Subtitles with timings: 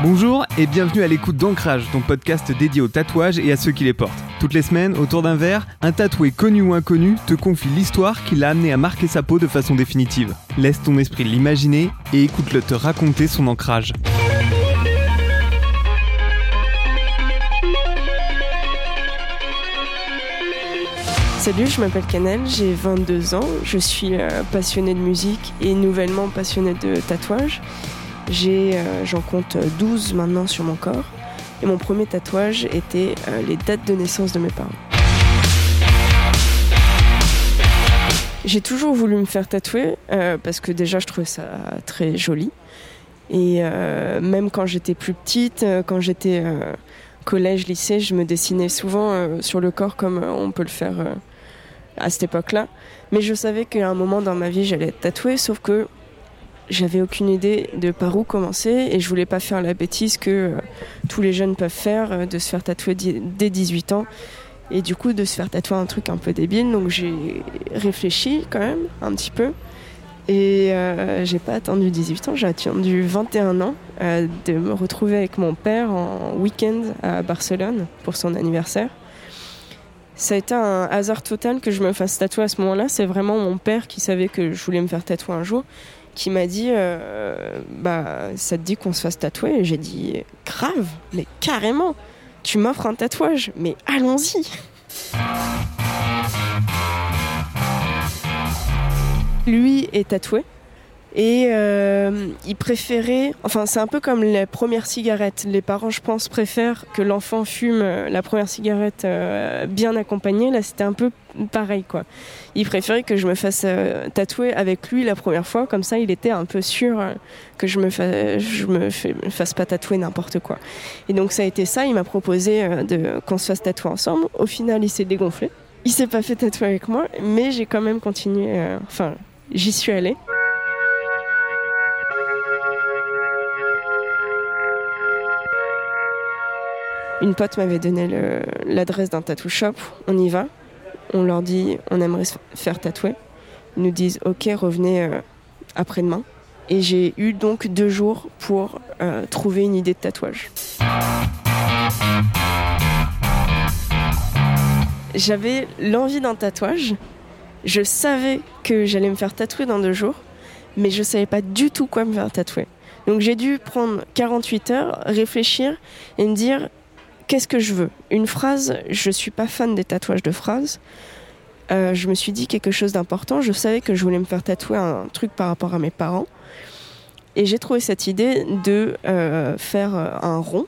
[0.00, 3.82] Bonjour et bienvenue à l'écoute d'Ancrage, ton podcast dédié aux tatouages et à ceux qui
[3.82, 4.22] les portent.
[4.38, 8.36] Toutes les semaines, autour d'un verre, un tatoué connu ou inconnu te confie l'histoire qui
[8.36, 10.36] l'a amené à marquer sa peau de façon définitive.
[10.56, 13.92] Laisse ton esprit l'imaginer et écoute-le te raconter son ancrage.
[21.40, 26.28] Salut, je m'appelle Canel, j'ai 22 ans, je suis euh, passionnée de musique et nouvellement
[26.28, 27.60] passionnée de tatouage.
[28.30, 31.04] Euh, j'en compte 12 maintenant sur mon corps.
[31.62, 34.68] Et mon premier tatouage était euh, les dates de naissance de mes parents.
[38.44, 39.96] J'ai toujours voulu me faire tatouer
[40.42, 41.42] parce que déjà je trouvais ça
[41.84, 42.50] très joli.
[43.28, 46.42] Et même quand j'étais plus petite, quand j'étais
[47.26, 50.94] collège, lycée, je me dessinais souvent sur le corps comme on peut le faire
[51.98, 52.68] à cette époque-là.
[53.12, 55.86] Mais je savais qu'à un moment dans ma vie, j'allais être tatouée, sauf que
[56.70, 60.30] j'avais aucune idée de par où commencer et je voulais pas faire la bêtise que
[60.30, 60.60] euh,
[61.08, 64.06] tous les jeunes peuvent faire, euh, de se faire tatouer dès 18 ans
[64.70, 66.70] et du coup de se faire tatouer un truc un peu débile.
[66.70, 69.52] Donc j'ai réfléchi quand même un petit peu
[70.28, 75.38] et euh, j'ai pas attendu 18 ans, j'ai attendu 21 ans de me retrouver avec
[75.38, 78.90] mon père en week-end à Barcelone pour son anniversaire
[80.18, 82.88] ça a été un hasard total que je me fasse tatouer à ce moment-là.
[82.88, 85.62] C'est vraiment mon père qui savait que je voulais me faire tatouer un jour,
[86.16, 89.62] qui m'a dit euh, Bah, ça te dit qu'on se fasse tatouer?
[89.62, 91.94] J'ai dit Grave, mais carrément
[92.42, 94.42] Tu m'offres un tatouage, mais allons-y
[99.46, 100.44] Lui est tatoué.
[101.18, 105.44] Et euh, il préférait, enfin c'est un peu comme les premières cigarettes.
[105.48, 110.52] Les parents, je pense, préfèrent que l'enfant fume euh, la première cigarette euh, bien accompagnée.
[110.52, 111.10] Là, c'était un peu
[111.50, 112.04] pareil, quoi.
[112.54, 113.66] Il préférait que je me fasse
[114.14, 117.02] tatouer avec lui la première fois, comme ça, il était un peu sûr
[117.56, 117.88] que je me,
[118.68, 118.90] me,
[119.30, 120.58] fasse pas tatouer n'importe quoi.
[121.08, 121.84] Et donc ça a été ça.
[121.84, 122.64] Il m'a proposé
[123.26, 124.26] qu'on se fasse tatouer ensemble.
[124.38, 125.50] Au final, il s'est dégonflé.
[125.84, 128.56] Il s'est pas fait tatouer avec moi, mais j'ai quand même continué.
[128.86, 129.14] Enfin,
[129.52, 130.16] j'y suis allée.
[137.20, 138.08] Une pote m'avait donné
[138.64, 139.72] l'adresse d'un tattoo shop.
[140.06, 140.46] On y va.
[141.12, 143.14] On leur dit on aimerait se faire tatouer.
[143.76, 145.20] Ils nous disent ok, revenez euh,
[145.74, 146.22] après-demain.
[146.68, 150.50] Et j'ai eu donc deux jours pour euh, trouver une idée de tatouage.
[155.14, 156.94] J'avais l'envie d'un tatouage.
[157.64, 160.14] Je savais que j'allais me faire tatouer dans deux jours,
[160.76, 162.68] mais je savais pas du tout quoi me faire tatouer.
[163.08, 165.74] Donc j'ai dû prendre 48 heures, réfléchir
[166.18, 166.68] et me dire
[167.28, 167.90] qu'est-ce que je veux?
[168.10, 170.80] Une phrase, je suis pas fan des tatouages de phrases.
[171.70, 173.40] Euh, je me suis dit quelque chose d'important.
[173.42, 176.26] Je savais que je voulais me faire tatouer un truc par rapport à mes parents.
[177.36, 180.66] Et j'ai trouvé cette idée de euh, faire euh, un rond.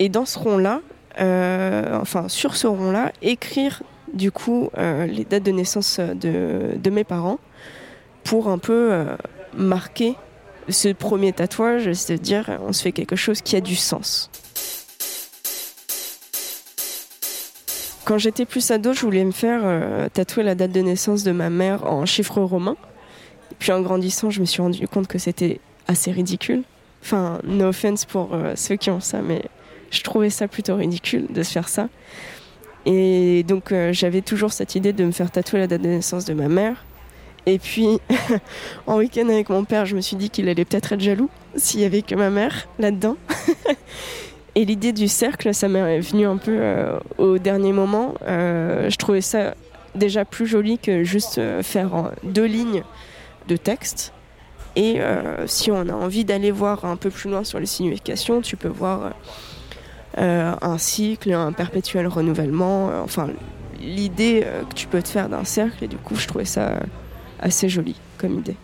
[0.00, 0.80] Et dans ce rond-là,
[1.18, 7.38] enfin sur ce rond-là, écrire du coup les dates de naissance de, de, mes parents
[8.24, 9.04] pour un peu
[9.54, 10.16] marquer
[10.70, 14.30] ce premier tatouage, c'est-à-dire on se fait quelque chose qui a du sens.
[18.04, 21.30] Quand j'étais plus ado, je voulais me faire euh, tatouer la date de naissance de
[21.30, 22.76] ma mère en chiffres romains.
[23.60, 26.64] puis en grandissant, je me suis rendu compte que c'était assez ridicule.
[27.04, 29.42] Enfin, no offense pour euh, ceux qui ont ça, mais
[29.90, 31.88] je trouvais ça plutôt ridicule de se faire ça.
[32.86, 36.24] Et donc euh, j'avais toujours cette idée de me faire tatouer la date de naissance
[36.24, 36.84] de ma mère.
[37.46, 37.98] Et puis
[38.86, 41.80] en week-end avec mon père, je me suis dit qu'il allait peut-être être jaloux s'il
[41.80, 43.16] y avait que ma mère là-dedans.
[44.54, 48.14] Et l'idée du cercle, ça m'est venu un peu euh, au dernier moment.
[48.26, 49.54] Euh, je trouvais ça
[49.94, 52.82] déjà plus joli que juste euh, faire deux lignes
[53.48, 54.12] de texte.
[54.74, 55.00] Et
[55.44, 58.68] si on a envie d'aller voir un peu plus loin sur les significations, tu peux
[58.68, 59.12] voir
[60.16, 62.90] un cycle, un perpétuel renouvellement.
[63.04, 63.28] enfin,
[63.82, 65.84] l'idée que tu peux te faire d'un cercle.
[65.84, 66.80] Et du coup, je trouvais ça
[67.38, 68.56] assez joli comme idée.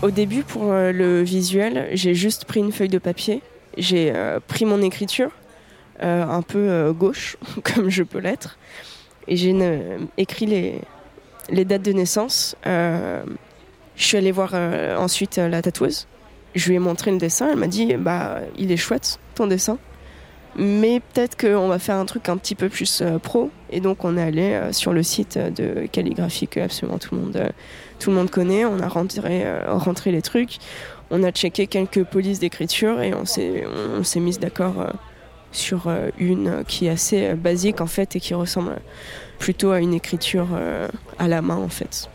[0.00, 3.42] Au début, pour euh, le visuel, j'ai juste pris une feuille de papier,
[3.76, 5.30] j'ai euh, pris mon écriture,
[6.04, 8.58] euh, un peu gauche, comme je peux l'être,
[9.26, 9.56] et j'ai
[10.16, 12.54] écrit les, dates de naissance.
[12.64, 13.24] je
[13.96, 14.54] suis allée voir
[15.00, 16.06] ensuite la tatoueuse.
[16.54, 19.78] Je lui ai montré le dessin, elle m'a dit bah il est chouette ton dessin
[20.58, 23.50] mais peut-être qu'on va faire un truc un petit peu plus euh, pro.
[23.70, 27.14] Et donc on est allé euh, sur le site euh, de calligraphie que absolument tout
[27.14, 27.52] le monde,
[28.00, 28.64] tout le monde connaît.
[28.64, 30.58] On a rentré, les trucs,
[31.10, 33.64] on a checké quelques polices d'écriture et on s'est,
[33.96, 34.92] on s'est mis d'accord
[35.52, 38.76] sur une qui est assez basique en fait et qui ressemble
[39.38, 40.48] plutôt à une écriture
[41.18, 42.10] à la main en fait.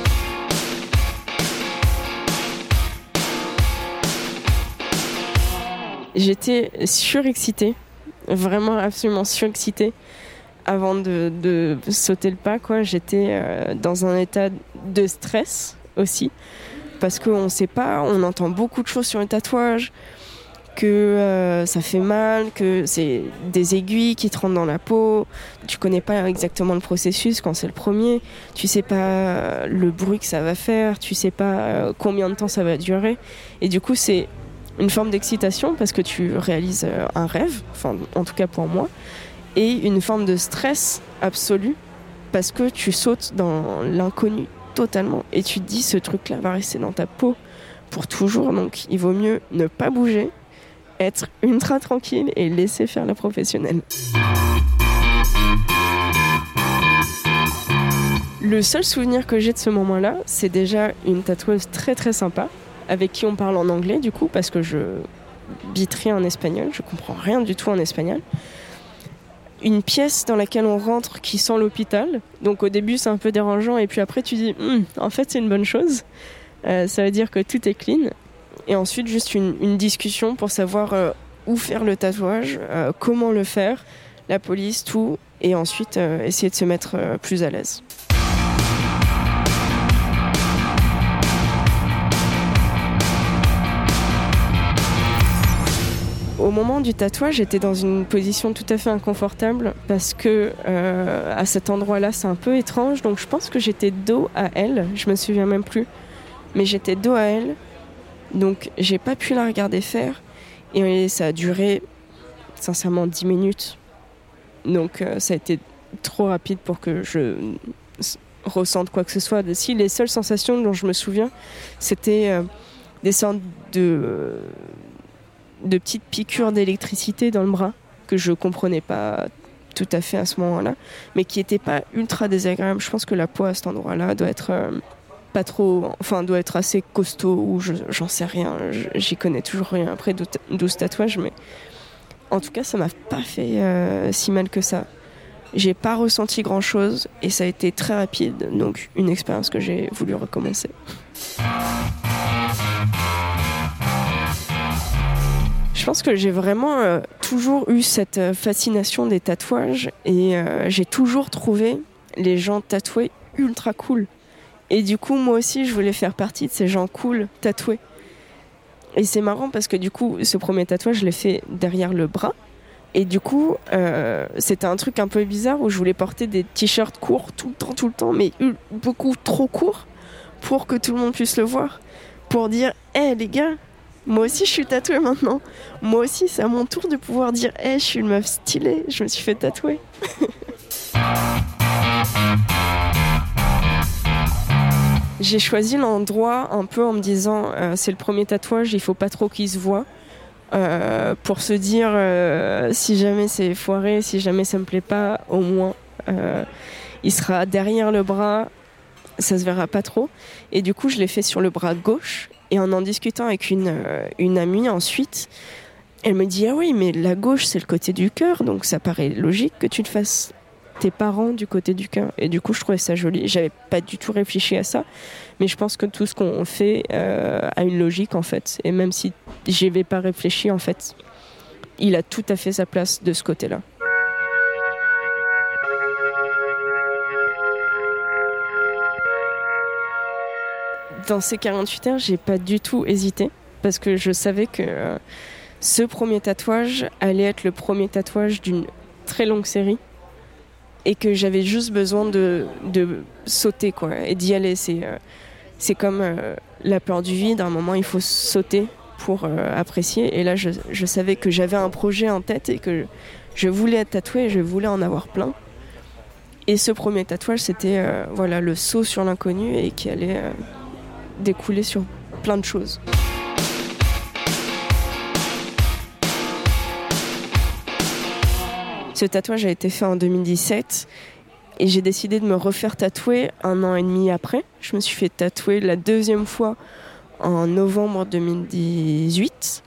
[6.16, 7.74] J'étais surexcitée
[8.28, 9.94] vraiment absolument surexcitée
[10.66, 12.60] avant de, sauter le pas.
[12.60, 12.84] Quoi.
[12.84, 14.50] J'étais euh, dans un état
[14.86, 16.32] de stress aussi,
[17.00, 19.92] parce qu'on ne sait pas, on entend beaucoup de choses sur le tatouage,
[20.76, 23.22] que euh, ça fait mal, que c'est
[23.52, 25.28] des aiguilles qui te rentrent dans la peau.
[25.68, 28.22] Tu connais pas exactement le processus quand c'est le premier.
[28.56, 30.98] Tu sais pas le bruit que ça va faire.
[30.98, 33.18] Tu sais pas euh, combien de temps ça va durer.
[33.62, 34.28] Et du coup, c'est
[34.80, 37.62] une forme d'excitation parce que tu réalises euh, un rêve,
[38.16, 38.90] en tout cas pour moi,
[39.56, 41.76] et une forme de stress absolu
[42.32, 46.80] parce que tu sautes dans l'inconnu totalement et tu te dis ce truc-là va rester
[46.80, 47.36] dans ta peau
[47.92, 48.52] pour toujours.
[48.54, 50.32] Donc il vaut mieux ne pas bouger
[51.00, 53.82] être ultra tranquille et laisser faire la professionnelle.
[58.42, 62.50] Le seul souvenir que j'ai de ce moment-là, c'est déjà une tatoueuse très très sympa,
[62.90, 64.78] avec qui on parle en anglais du coup, parce que je
[65.74, 68.22] bite rien en espagnol, je comprends rien du tout en espagnol.
[69.64, 73.32] Une pièce dans laquelle on rentre qui sent l'hôpital, donc au début c'est un peu
[73.32, 76.04] dérangeant, et puis après tu dis, hum, en fait c'est une bonne chose,
[76.66, 78.10] euh, ça veut dire que tout est clean,
[78.68, 81.12] et ensuite, juste une, discussion pour savoir euh,
[81.48, 83.84] où faire le tatouage, euh, comment le faire,
[84.30, 85.18] la police, tout.
[85.42, 87.84] Et ensuite, essayer de se mettre plus à l'aise.
[96.44, 101.46] Au moment du tatouage, j'étais dans une position tout à fait inconfortable parce que à
[101.46, 103.02] cet endroit-là, c'est un peu étrange.
[103.02, 104.88] Donc je pense que j'étais dos à elle.
[104.94, 105.88] Je me souviens même plus,
[106.54, 107.56] mais j'étais dos à elle
[108.34, 110.22] donc j'ai pas pu la regarder faire
[110.74, 111.82] et ça a duré
[112.56, 113.78] sincèrement 10 minutes.
[114.66, 115.60] Donc euh, ça a été
[116.02, 117.36] trop rapide pour que je
[118.44, 119.44] ressente quoi que ce soit.
[119.54, 121.30] Si les seules sensations dont je me souviens,
[121.80, 122.44] c'était euh,
[123.04, 123.40] des sortes
[123.72, 124.40] de,
[125.64, 127.74] de petites piqûres d'électricité dans le bras
[128.08, 129.28] que je comprenais pas
[129.76, 130.76] tout à fait à ce moment-là,
[131.16, 132.80] mais qui n'étaient pas ultra désagréables.
[132.80, 134.72] Je pense que la peau à cet endroit-là doit être euh,
[135.34, 138.58] pas trop, enfin doit être assez costaud ou j'en sais rien,
[138.96, 141.34] j'y connais toujours rien après 12 tatouages, mais
[142.30, 144.86] en tout cas ça m'a pas fait euh, si mal que ça.
[145.56, 149.60] J'ai pas ressenti grand chose et ça a été très rapide, donc une expérience que
[149.60, 150.70] j'ai voulu recommencer.
[155.84, 160.34] Je pense que j'ai vraiment euh, toujours eu cette euh, fascination des tatouages et
[160.68, 161.78] j'ai toujours trouvé
[162.16, 164.08] les gens tatoués ultra cool.
[164.70, 167.80] Et du coup, moi aussi, je voulais faire partie de ces gens cool, tatoués.
[168.96, 172.08] Et c'est marrant parce que du coup, ce premier tatouage, je l'ai fait derrière le
[172.08, 172.34] bras.
[172.94, 176.46] Et du coup, euh, c'était un truc un peu bizarre où je voulais porter des
[176.46, 178.32] t-shirts courts tout le temps, tout le temps, mais
[178.72, 179.86] beaucoup trop courts
[180.40, 181.82] pour que tout le monde puisse le voir.
[182.30, 183.52] Pour dire, hé les gars,
[184.06, 185.42] moi aussi je suis tatouée maintenant.
[185.82, 188.86] Moi aussi, c'est à mon tour de pouvoir dire, hé, je suis une meuf stylée,
[188.88, 189.80] je me suis fait tatouer.
[195.20, 198.94] J'ai choisi l'endroit un peu en me disant euh, c'est le premier tatouage, il faut
[198.94, 199.86] pas trop qu'il se voit.
[200.54, 205.22] Euh, pour se dire euh, si jamais c'est foiré, si jamais ça me plaît pas,
[205.30, 205.74] au moins
[207.04, 208.50] il sera derrière le bras,
[209.20, 210.10] ça se verra pas trop.
[210.52, 212.30] Et du coup, je l'ai fait sur le bras gauche.
[212.54, 213.74] Et en en discutant avec une,
[214.20, 215.28] une amie ensuite,
[216.04, 218.80] elle me dit ah oui, mais la gauche c'est le côté du cœur, donc ça
[218.80, 220.34] paraît logique que tu le fasses
[220.80, 222.12] tes parents du côté du cœur.
[222.20, 223.28] Et du coup, je trouvais ça joli.
[223.28, 224.84] J'avais pas du tout réfléchi à ça,
[225.40, 228.60] mais je pense que tout ce qu'on fait euh, a une logique en fait.
[228.64, 229.14] Et même si
[229.48, 230.96] j'y avais pas réfléchi, en fait,
[231.80, 233.62] il a tout à fait sa place de ce côté-là.
[241.08, 243.30] Dans ces 48 heures, j'ai pas du tout hésité
[243.62, 244.98] parce que je savais que euh,
[245.60, 248.66] ce premier tatouage allait être le premier tatouage d'une
[249.06, 249.78] très longue série
[250.86, 254.56] et que j'avais juste besoin de, de sauter quoi et d'y aller.
[254.56, 254.98] C'est euh,
[255.58, 258.68] c'est comme euh, la peur du vide à un moment il faut sauter
[258.98, 262.86] pour apprécier et là je, je savais que j'avais un projet en tête et que
[263.36, 265.34] je voulais être tatoué et je voulais en avoir plein.
[266.48, 270.22] Et ce premier tatouage c'était voilà le saut sur l'inconnu et qui allait
[271.20, 271.84] découler sur
[272.24, 272.80] plein de choses.
[278.94, 280.88] Ce tatouage a été fait en 2017
[281.60, 284.46] et j'ai décidé de me refaire tatouer un an et demi après.
[284.62, 286.56] Je me suis fait tatouer la deuxième fois
[287.20, 289.64] en novembre 2018.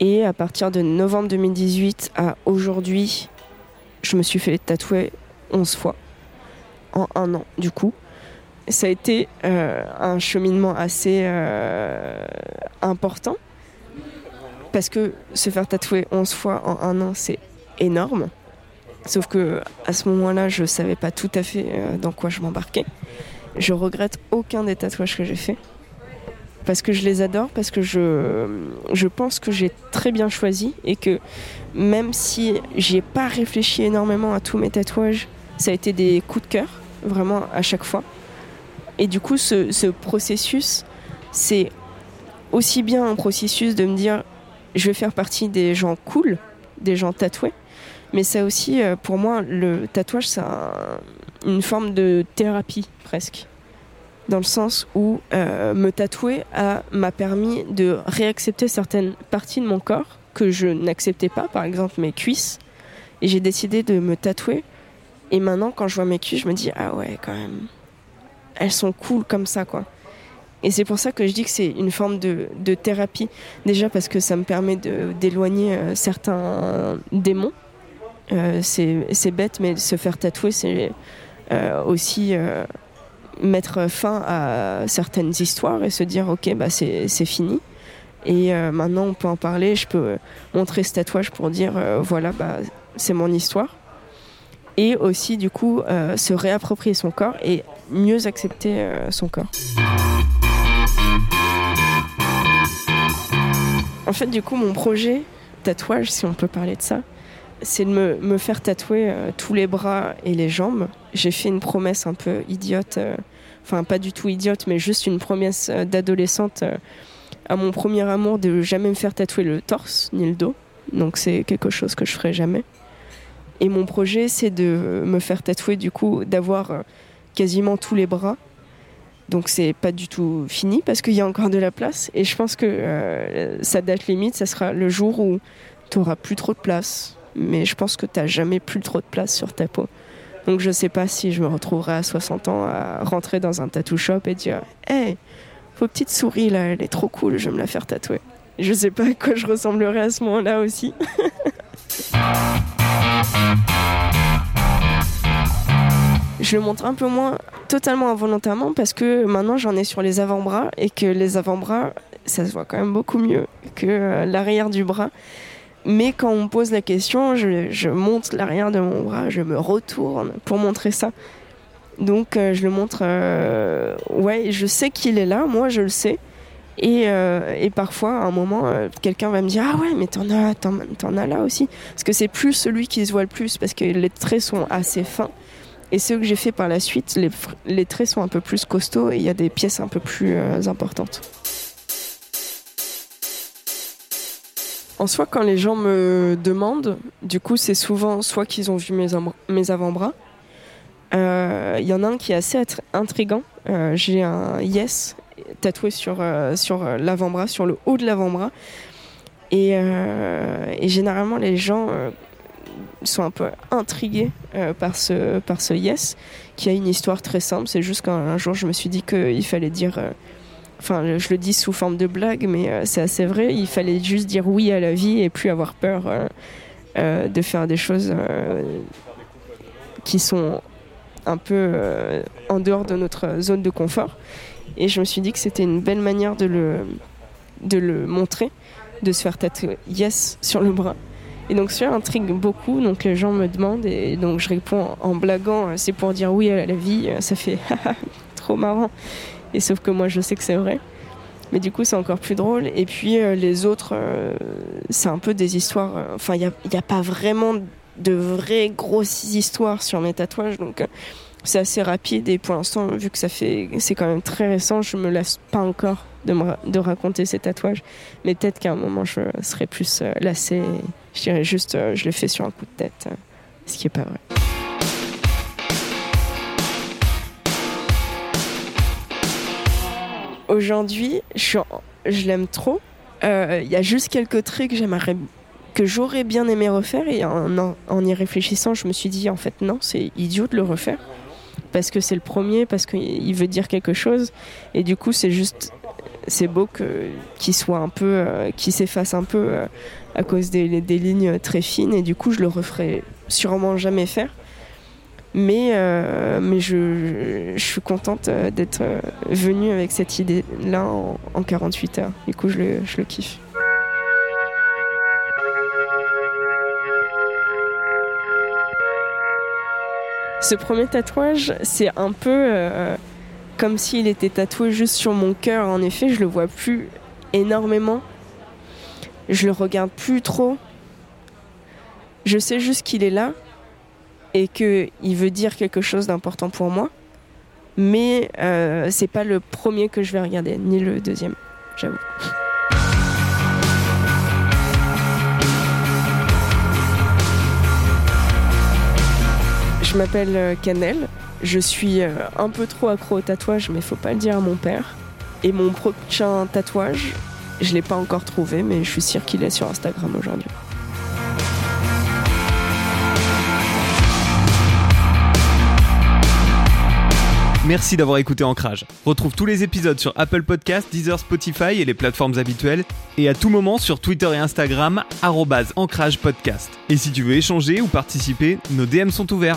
[0.00, 3.28] Et à partir de novembre 2018 à aujourd'hui,
[4.02, 5.12] je me suis fait tatouer
[5.52, 5.96] 11 fois
[6.92, 7.92] en un an du coup.
[8.70, 12.24] Ça a été euh, un cheminement assez euh,
[12.82, 13.36] important
[14.72, 17.40] parce que se faire tatouer 11 fois en un an, c'est
[17.80, 18.28] énorme.
[19.06, 22.40] Sauf que à ce moment-là, je savais pas tout à fait euh, dans quoi je
[22.40, 22.84] m'embarquais.
[23.56, 25.56] Je regrette aucun des tatouages que j'ai fait.
[26.64, 28.46] Parce que je les adore, parce que je,
[28.92, 31.18] je pense que j'ai très bien choisi et que
[31.74, 36.22] même si j'y ai pas réfléchi énormément à tous mes tatouages, ça a été des
[36.28, 36.68] coups de cœur,
[37.02, 38.04] vraiment à chaque fois.
[39.00, 40.84] Et du coup, ce, ce processus,
[41.32, 41.70] c'est
[42.52, 44.22] aussi bien un processus de me dire
[44.76, 46.38] je vais faire partie des gens cool,
[46.80, 47.52] des gens tatoués,
[48.12, 50.42] mais ça aussi, euh, pour moi, le tatouage, c'est
[51.46, 53.46] une forme de thérapie presque.
[54.28, 56.44] Dans le sens où euh, me tatouer
[56.92, 62.00] m'a permis de réaccepter certaines parties de mon corps que je n'acceptais pas, par exemple
[62.00, 62.58] mes cuisses.
[63.22, 64.62] Et j'ai décidé de me tatouer.
[65.32, 67.66] Et maintenant, quand je vois mes cuisses, je me dis, ah ouais, quand même,
[68.60, 69.84] elles sont cool comme ça, quoi.
[70.62, 73.28] Et c'est pour ça que je dis que c'est une forme de, de, thérapie.
[73.66, 77.52] Déjà parce que ça me permet d'éloigner euh, certains démons
[78.32, 80.92] euh, c'est bête, mais se faire tatouer, c'est
[81.50, 82.64] euh, aussi euh,
[83.42, 87.60] mettre fin à certaines histoires et se dire ok, bah c'est fini.
[88.26, 89.74] Et maintenant, on peut en parler.
[89.74, 90.18] Je peux
[90.52, 92.58] montrer ce tatouage pour dire voilà, bah,
[92.96, 93.74] c'est mon histoire.
[94.82, 95.82] Et aussi, du coup,
[96.16, 99.50] se réapproprier son corps et mieux accepter son corps.
[104.06, 105.22] En fait, du coup, mon projet
[105.62, 107.02] tatouage, si on peut parler de ça,
[107.62, 110.88] c'est de me, faire tatouer euh, tous les bras et les jambes.
[111.14, 113.16] J'ai fait une promesse un peu idiote, euh,
[113.62, 116.64] enfin pas du tout idiote, mais juste une promesse euh, d'adolescente
[117.48, 120.54] à mon premier amour de jamais me faire tatouer le torse ni le dos.
[120.92, 122.64] Donc c'est quelque chose que je ferai jamais.
[123.60, 126.84] Et mon projet, c'est de me faire tatouer du coup, d'avoir
[127.34, 128.36] quasiment tous les bras.
[129.28, 132.10] Donc c'est pas du tout fini parce qu'il y a encore de la place.
[132.14, 135.38] Et je pense que sa date limite, ça sera le jour où
[135.90, 139.00] tu auras plus trop de place mais je pense que tu n'as jamais plus trop
[139.00, 139.88] de place sur ta peau.
[140.46, 143.68] Donc je sais pas si je me retrouverai à 60 ans à rentrer dans un
[143.68, 145.16] tattoo shop et dire Hey,
[145.78, 148.20] vos petites souris là, elle est trop cool, je vais me la faire tatouer.
[148.58, 150.92] Je sais pas à quoi je ressemblerai à ce moment-là aussi.
[156.40, 160.20] je le montre un peu moins totalement involontairement parce que maintenant j'en ai sur les
[160.20, 161.92] avant-bras et que les avant-bras
[162.26, 165.10] ça se voit quand même beaucoup mieux que euh, l'arrière du bras.
[165.86, 169.58] Mais quand on me pose la question, je, monte l'arrière de mon bras, je me
[169.58, 171.10] retourne pour montrer ça.
[171.98, 172.98] Donc euh, je le montre.
[173.02, 176.18] Euh, ouais, je sais qu'il est là, moi je le sais.
[176.78, 178.64] Et, euh, parfois, à un moment,
[179.02, 181.68] quelqu'un va me dire Ah ouais, mais t'en as, t'en, as là aussi.
[181.90, 184.66] Parce que c'est plus celui qui se voit le plus, parce que les traits sont
[184.70, 185.30] assez fins.
[185.92, 187.18] Et ceux que j'ai fait par la suite,
[187.66, 189.98] les, traits sont un peu plus costauds et il y a des pièces un peu
[190.00, 191.20] plus importantes.
[195.00, 198.92] En soi, quand les gens me demandent, du coup, c'est souvent soit qu'ils ont vu
[198.92, 199.06] mes,
[199.48, 200.12] mes avant-bras.
[201.12, 202.62] Il euh, y en a un qui est assez
[202.92, 203.42] intrigant.
[203.70, 205.16] Euh, j'ai un yes
[205.60, 208.50] tatoué sur, euh, sur l'avant-bras, sur le haut de l'avant-bras.
[209.52, 211.88] Et, et, généralement, les gens
[213.02, 214.30] sont un peu intrigués
[214.78, 216.16] par, ce, par ce yes,
[216.54, 217.66] qui a une histoire très simple.
[217.66, 219.98] C'est juste qu'un jour, je me suis dit qu'il fallait dire
[220.80, 224.00] enfin je le dis sous forme de blague, mais euh, c'est assez vrai, il fallait
[224.00, 226.26] juste dire oui à la vie et plus avoir peur euh,
[226.98, 228.12] euh, de faire des choses
[230.04, 230.60] qui sont
[231.26, 231.72] un peu
[232.48, 234.16] en dehors de notre zone de confort.
[234.76, 236.78] Et je me suis dit que c'était une belle manière de le,
[237.62, 238.50] de le montrer,
[239.02, 240.96] de se faire tatouer yes sur le bras.
[241.48, 245.16] Et donc ça intrigue beaucoup, donc les gens me demandent et donc je réponds en
[245.16, 247.58] blaguant, c'est pour dire oui à la vie, ça fait
[248.36, 248.90] trop marrant.
[249.54, 250.78] Et sauf que moi, je sais que c'est vrai.
[251.52, 252.68] Mais du coup, c'est encore plus drôle.
[252.74, 254.34] Et puis, euh, les autres, euh,
[254.88, 255.96] c'est un peu des histoires.
[255.96, 257.54] Euh, enfin, il n'y a, pas vraiment
[258.00, 260.58] de vraies grosses histoires sur mes tatouages.
[260.58, 260.84] Donc,
[261.44, 262.28] c'est assez rapide.
[262.28, 265.38] Et pour l'instant, vu que ça fait, c'est quand même très récent, je me lasse
[265.50, 266.34] pas encore de,
[266.66, 267.82] de raconter ces tatouages.
[268.24, 270.62] Mais peut-être qu'à un moment, je serai plus lassée.
[271.14, 273.08] Je dirais juste, je le fais sur un coup de tête.
[273.66, 274.18] ce qui est pas vrai.
[280.50, 281.58] aujourd'hui, je,
[282.04, 282.80] je l'aime trop.
[283.22, 285.16] Il euh, y a juste quelques traits que j'aimerais
[285.70, 289.54] que j'aurais bien aimé refaire et en, y réfléchissant, je me suis dit en fait
[289.60, 290.98] non, c'est idiot de le refaire
[291.72, 294.32] parce que c'est le premier, parce qu'il veut dire quelque chose
[294.74, 295.72] et du coup c'est juste
[296.26, 296.68] c'est beau
[297.38, 299.66] qu'il soit un peu euh, qu'il s'efface un peu euh,
[300.14, 304.06] à cause des, des, lignes très fines et du coup je le referai sûrement jamais
[304.06, 304.30] faire
[305.34, 308.82] mais, euh, mais je, je, suis contente euh, d'être
[309.28, 312.12] venue avec cette idée-là en, en, 48 heures.
[312.26, 313.38] Du coup, je le, je le kiffe.
[320.40, 322.96] Ce premier tatouage, c'est un peu euh,
[323.58, 325.68] comme s'il était tatoué juste sur mon cœur.
[325.68, 326.88] En effet, je le vois plus
[327.32, 328.00] énormément.
[329.28, 330.56] Je le regarde plus trop.
[332.24, 333.32] Je sais juste qu'il est là
[334.32, 336.88] et qu'il veut dire quelque chose d'important pour moi.
[337.76, 341.34] Mais euh, c'est pas le premier que je vais regarder, ni le deuxième,
[341.76, 341.96] j'avoue.
[349.90, 350.96] Je m'appelle Canel.
[351.02, 351.06] Euh,
[351.42, 354.40] je suis euh, un peu trop accro au tatouage, mais faut pas le dire à
[354.40, 354.94] mon père.
[355.42, 357.12] Et mon prochain tatouage,
[357.60, 360.46] je l'ai pas encore trouvé, mais je suis sûre qu'il est sur Instagram aujourd'hui.
[367.70, 368.84] Merci d'avoir écouté Ancrage.
[369.06, 372.82] Retrouve tous les épisodes sur Apple Podcasts, Deezer, Spotify et les plateformes habituelles.
[373.16, 375.04] Et à tout moment sur Twitter et Instagram,
[375.76, 376.68] Ancrage Podcast.
[376.88, 379.56] Et si tu veux échanger ou participer, nos DM sont ouverts.